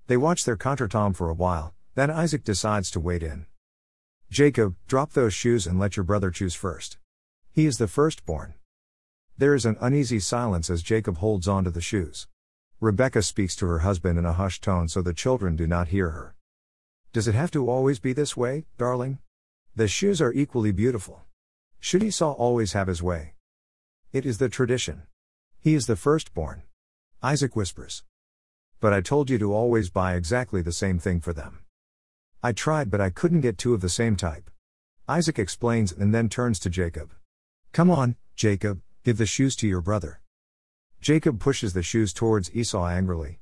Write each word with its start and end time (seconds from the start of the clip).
They 0.06 0.16
watch 0.16 0.46
their 0.46 0.56
contretemps 0.56 1.18
for 1.18 1.28
a 1.28 1.34
while, 1.34 1.74
then 1.96 2.12
Isaac 2.12 2.44
decides 2.44 2.92
to 2.92 3.00
wade 3.00 3.24
in. 3.24 3.48
Jacob, 4.30 4.76
drop 4.88 5.14
those 5.14 5.34
shoes 5.34 5.66
and 5.66 5.80
let 5.80 5.98
your 5.98 6.04
brother 6.04 6.30
choose 6.30 6.54
first. 6.54 7.00
He 7.52 7.66
is 7.66 7.80
the 7.80 7.88
firstborn. 7.88 8.54
There 9.40 9.56
is 9.56 9.66
an 9.66 9.78
uneasy 9.82 10.20
silence 10.20 10.70
as 10.70 10.84
Jacob 10.84 11.18
holds 11.18 11.48
on 11.48 11.64
to 11.64 11.72
the 11.72 11.82
shoes. 11.82 12.28
Rebecca 12.80 13.24
speaks 13.24 13.56
to 13.56 13.66
her 13.66 13.80
husband 13.80 14.20
in 14.20 14.26
a 14.26 14.34
hushed 14.34 14.64
tone 14.64 14.88
so 14.88 15.02
the 15.02 15.16
children 15.16 15.56
do 15.56 15.66
not 15.66 15.88
hear 15.88 16.12
her. 16.12 16.36
Does 17.12 17.28
it 17.28 17.34
have 17.34 17.50
to 17.52 17.68
always 17.68 17.98
be 17.98 18.14
this 18.14 18.38
way, 18.38 18.66
darling? 18.78 19.18
The 19.74 19.88
shoes 19.88 20.22
are 20.22 20.34
equally 20.34 20.74
beautiful. 20.74 21.22
Should 21.80 22.04
Esau 22.04 22.34
always 22.34 22.74
have 22.74 22.88
his 22.88 23.02
way? 23.02 23.36
It 24.12 24.26
is 24.26 24.38
the 24.38 24.50
tradition. 24.50 25.04
He 25.62 25.76
is 25.76 25.88
the 25.88 25.96
firstborn. 25.96 26.64
Isaac 27.24 27.56
whispers. 27.56 28.04
But 28.82 28.92
I 28.92 29.00
told 29.00 29.30
you 29.30 29.38
to 29.38 29.54
always 29.54 29.90
buy 29.90 30.16
exactly 30.16 30.62
the 30.62 30.74
same 30.74 31.00
thing 31.00 31.22
for 31.22 31.32
them. 31.32 31.60
I 32.44 32.52
tried, 32.52 32.92
but 32.92 33.00
I 33.00 33.12
couldn't 33.12 33.42
get 33.42 33.58
two 33.58 33.74
of 33.74 33.80
the 33.80 33.88
same 33.88 34.18
type. 34.18 34.50
Isaac 35.08 35.40
explains 35.40 35.94
and 35.94 36.14
then 36.14 36.28
turns 36.28 36.60
to 36.60 36.70
Jacob. 36.70 37.14
Come 37.72 37.90
on, 37.90 38.18
Jacob, 38.36 38.82
give 39.06 39.18
the 39.18 39.26
shoes 39.26 39.56
to 39.58 39.68
your 39.70 39.82
brother. 39.82 40.20
Jacob 41.00 41.40
pushes 41.40 41.72
the 41.72 41.82
shoes 41.82 42.12
towards 42.12 42.54
Esau 42.54 42.88
angrily. 42.88 43.40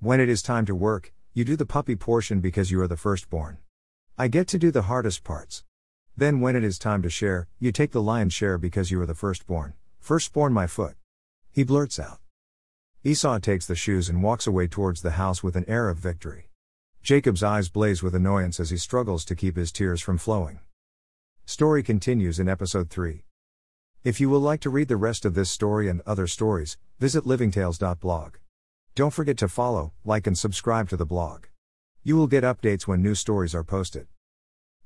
When 0.00 0.18
it 0.18 0.30
is 0.30 0.40
time 0.40 0.64
to 0.64 0.74
work, 0.74 1.12
you 1.34 1.44
do 1.44 1.56
the 1.56 1.66
puppy 1.66 1.94
portion 1.94 2.40
because 2.40 2.70
you 2.70 2.80
are 2.80 2.88
the 2.88 2.96
firstborn. 2.96 3.58
I 4.18 4.28
get 4.28 4.46
to 4.48 4.58
do 4.58 4.70
the 4.70 4.82
hardest 4.82 5.24
parts. 5.24 5.64
Then, 6.14 6.40
when 6.40 6.54
it 6.54 6.62
is 6.62 6.78
time 6.78 7.00
to 7.00 7.08
share, 7.08 7.48
you 7.58 7.72
take 7.72 7.92
the 7.92 8.02
lion's 8.02 8.34
share 8.34 8.58
because 8.58 8.90
you 8.90 9.00
are 9.00 9.06
the 9.06 9.14
firstborn. 9.14 9.72
Firstborn, 10.00 10.52
my 10.52 10.66
foot. 10.66 10.96
He 11.50 11.64
blurts 11.64 11.98
out. 11.98 12.20
Esau 13.02 13.38
takes 13.38 13.66
the 13.66 13.74
shoes 13.74 14.10
and 14.10 14.22
walks 14.22 14.46
away 14.46 14.66
towards 14.66 15.00
the 15.00 15.12
house 15.12 15.42
with 15.42 15.56
an 15.56 15.64
air 15.66 15.88
of 15.88 15.96
victory. 15.96 16.50
Jacob's 17.02 17.42
eyes 17.42 17.70
blaze 17.70 18.02
with 18.02 18.14
annoyance 18.14 18.60
as 18.60 18.68
he 18.68 18.76
struggles 18.76 19.24
to 19.24 19.34
keep 19.34 19.56
his 19.56 19.72
tears 19.72 20.02
from 20.02 20.18
flowing. 20.18 20.60
Story 21.46 21.82
continues 21.82 22.38
in 22.38 22.48
episode 22.48 22.90
3. 22.90 23.24
If 24.04 24.20
you 24.20 24.28
will 24.28 24.40
like 24.40 24.60
to 24.60 24.70
read 24.70 24.88
the 24.88 24.96
rest 24.96 25.24
of 25.24 25.34
this 25.34 25.50
story 25.50 25.88
and 25.88 26.02
other 26.04 26.26
stories, 26.26 26.76
visit 27.00 27.24
livingtales.blog. 27.24 28.34
Don't 28.94 29.14
forget 29.14 29.38
to 29.38 29.48
follow, 29.48 29.94
like, 30.04 30.26
and 30.26 30.36
subscribe 30.36 30.90
to 30.90 30.96
the 30.98 31.06
blog. 31.06 31.46
You 32.04 32.16
will 32.16 32.26
get 32.26 32.42
updates 32.42 32.88
when 32.88 33.00
new 33.00 33.14
stories 33.14 33.54
are 33.54 33.62
posted. 33.62 34.08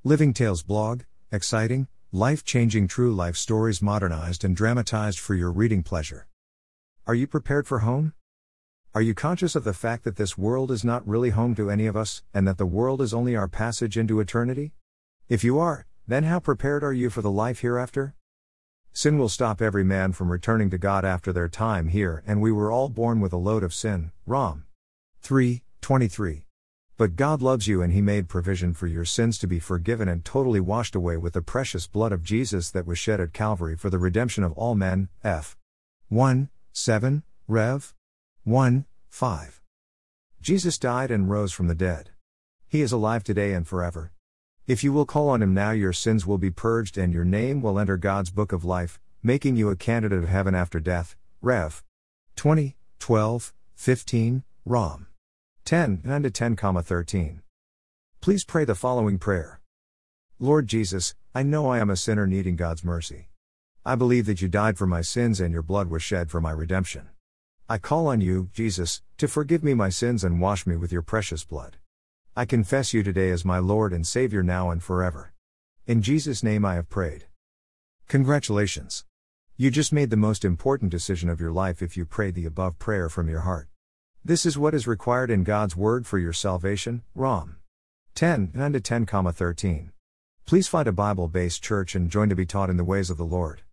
Living 0.05 0.35
Tales 0.35 0.62
blog, 0.62 1.05
exciting, 1.33 1.88
life 2.12 2.44
changing 2.44 2.88
true 2.88 3.14
life 3.14 3.38
stories 3.38 3.81
modernized 3.81 4.44
and 4.44 4.55
dramatized 4.55 5.18
for 5.18 5.35
your 5.35 5.50
reading 5.50 5.83
pleasure. 5.83 6.26
Are 7.07 7.14
you 7.14 7.26
prepared 7.26 7.66
for 7.66 7.79
home? 7.79 8.12
Are 8.94 9.00
you 9.00 9.14
conscious 9.14 9.57
of 9.57 9.64
the 9.64 9.72
fact 9.72 10.05
that 10.05 10.16
this 10.16 10.37
world 10.37 10.70
is 10.70 10.85
not 10.85 11.09
really 11.09 11.31
home 11.31 11.55
to 11.55 11.70
any 11.70 11.87
of 11.87 11.96
us, 11.96 12.22
and 12.35 12.46
that 12.46 12.59
the 12.59 12.66
world 12.66 13.00
is 13.00 13.14
only 13.14 13.35
our 13.35 13.48
passage 13.48 13.96
into 13.96 14.20
eternity? 14.20 14.74
If 15.26 15.42
you 15.42 15.59
are, 15.59 15.87
then 16.07 16.24
how 16.24 16.38
prepared 16.38 16.85
are 16.85 16.92
you 16.92 17.09
for 17.09 17.22
the 17.22 17.31
life 17.31 17.61
hereafter? 17.61 18.14
Sin 18.92 19.16
will 19.16 19.31
stop 19.31 19.62
every 19.62 19.85
man 19.85 20.12
from 20.12 20.31
returning 20.31 20.68
to 20.68 20.76
God 20.76 21.07
after 21.07 21.33
their 21.33 21.48
time 21.48 21.88
here, 21.88 22.22
and 22.26 22.42
we 22.42 22.52
were 22.52 22.70
all 22.70 22.90
born 22.90 23.20
with 23.20 23.33
a 23.33 23.38
load 23.38 23.62
of 23.62 23.72
sin. 23.72 24.12
Rom 24.26 24.66
3 25.22 25.62
23. 25.81 26.45
But 26.98 27.14
God 27.14 27.42
loves 27.42 27.68
you 27.68 27.82
and 27.82 27.92
He 27.92 28.00
made 28.00 28.26
provision 28.26 28.72
for 28.72 28.87
your 28.87 29.04
sins 29.04 29.37
to 29.38 29.46
be 29.46 29.59
forgiven 29.59 30.09
and 30.09 30.24
totally 30.24 30.61
washed 30.61 30.94
away 30.94 31.18
with 31.18 31.35
the 31.35 31.42
precious 31.42 31.87
blood 31.87 32.11
of 32.11 32.24
Jesus 32.24 32.70
that 32.70 32.87
was 32.87 32.98
shed 32.98 33.20
at 33.20 33.35
Calvary 33.35 33.76
for 33.76 33.90
the 33.90 33.98
redemption 33.98 34.42
of 34.42 34.52
all 34.52 34.74
men. 34.74 35.11
F. 35.22 35.59
1, 36.09 36.48
7, 36.72 37.22
Rev. 37.46 37.94
1, 38.44 38.87
5. 39.11 39.61
Jesus 40.40 40.78
died 40.78 41.11
and 41.11 41.28
rose 41.28 41.52
from 41.52 41.68
the 41.68 41.74
dead. 41.74 42.11
He 42.66 42.80
is 42.80 42.92
alive 42.92 43.22
today 43.24 43.52
and 43.52 43.68
forever. 43.68 44.12
If 44.66 44.82
you 44.82 44.92
will 44.92 45.04
call 45.04 45.28
on 45.28 45.42
Him 45.42 45.52
now, 45.52 45.72
your 45.72 45.92
sins 45.92 46.26
will 46.26 46.38
be 46.38 46.50
purged 46.50 46.96
and 46.96 47.12
your 47.12 47.24
name 47.24 47.61
will 47.61 47.78
enter 47.78 47.98
God's 47.98 48.30
book 48.30 48.52
of 48.52 48.64
life, 48.64 48.98
making 49.22 49.56
you 49.56 49.68
a 49.68 49.76
candidate 49.76 50.22
of 50.22 50.28
heaven 50.30 50.54
after 50.54 50.80
death. 50.80 51.14
Rev. 51.42 51.85
20, 52.37 52.74
12, 52.98 53.52
15, 53.74 54.44
Rom. 54.64 55.06
10, 55.66 56.02
9 56.05 56.22
to 56.22 56.31
10, 56.31 56.55
comma 56.55 56.81
13. 56.81 57.42
Please 58.20 58.44
pray 58.44 58.64
the 58.64 58.76
following 58.76 59.18
prayer. 59.18 59.61
Lord 60.38 60.68
Jesus, 60.68 61.16
I 61.35 61.42
know 61.42 61.66
I 61.66 61.81
am 61.81 61.90
a 61.90 61.96
sinner 61.96 62.24
needing 62.24 62.55
God's 62.55 62.85
mercy. 62.85 63.31
I 63.85 63.96
believe 63.96 64.26
that 64.26 64.40
you 64.40 64.46
died 64.46 64.79
for 64.79 64.87
my 64.87 65.00
sins 65.00 65.40
and 65.40 65.52
your 65.52 65.62
blood 65.62 65.90
was 65.90 66.05
shed 66.05 66.31
for 66.31 66.40
my 66.40 66.52
redemption. 66.52 67.09
I 67.68 67.79
call 67.79 68.07
on 68.07 68.20
you, 68.20 68.48
Jesus, 68.52 69.02
to 69.18 69.26
forgive 69.26 69.64
me 69.64 69.74
my 69.74 69.88
sins 69.88 70.22
and 70.22 70.40
wash 70.40 70.68
me 70.68 70.76
with 70.76 70.92
your 70.92 71.02
precious 71.02 71.42
blood. 71.42 71.79
I 72.37 72.44
confess 72.44 72.94
you 72.94 73.02
today 73.02 73.31
as 73.31 73.44
my 73.44 73.59
Lord 73.59 73.92
and 73.92 74.07
Savior 74.07 74.44
now 74.44 74.70
and 74.70 74.81
forever. 74.81 75.33
In 75.85 76.00
Jesus' 76.00 76.44
name 76.44 76.64
I 76.64 76.76
have 76.76 76.88
prayed. 76.88 77.24
Congratulations. 78.07 79.05
You 79.57 79.72
just 79.72 79.92
made 79.92 80.11
the 80.11 80.16
most 80.16 80.44
important 80.44 80.92
decision 80.92 81.29
of 81.29 81.40
your 81.40 81.50
life 81.50 81.83
if 81.83 81.96
you 81.96 82.07
prayed 82.07 82.37
the 82.37 82.46
above 82.46 82.79
prayer 82.79 83.09
from 83.09 83.29
your 83.29 83.40
heart. 83.40 83.66
This 84.26 84.44
is 84.44 84.58
what 84.58 84.74
is 84.74 84.88
required 84.88 85.30
in 85.30 85.44
God's 85.44 85.76
Word 85.76 86.04
for 86.04 86.18
your 86.18 86.32
salvation. 86.32 87.02
Rom. 87.14 87.58
10, 88.16 88.50
9 88.54 88.72
to 88.72 88.80
10, 88.80 89.06
13. 89.06 89.92
Please 90.44 90.66
find 90.66 90.88
a 90.88 90.92
Bible 90.92 91.28
based 91.28 91.62
church 91.62 91.94
and 91.94 92.10
join 92.10 92.28
to 92.30 92.34
be 92.34 92.44
taught 92.44 92.68
in 92.68 92.76
the 92.76 92.82
ways 92.82 93.08
of 93.08 93.18
the 93.18 93.24
Lord. 93.24 93.62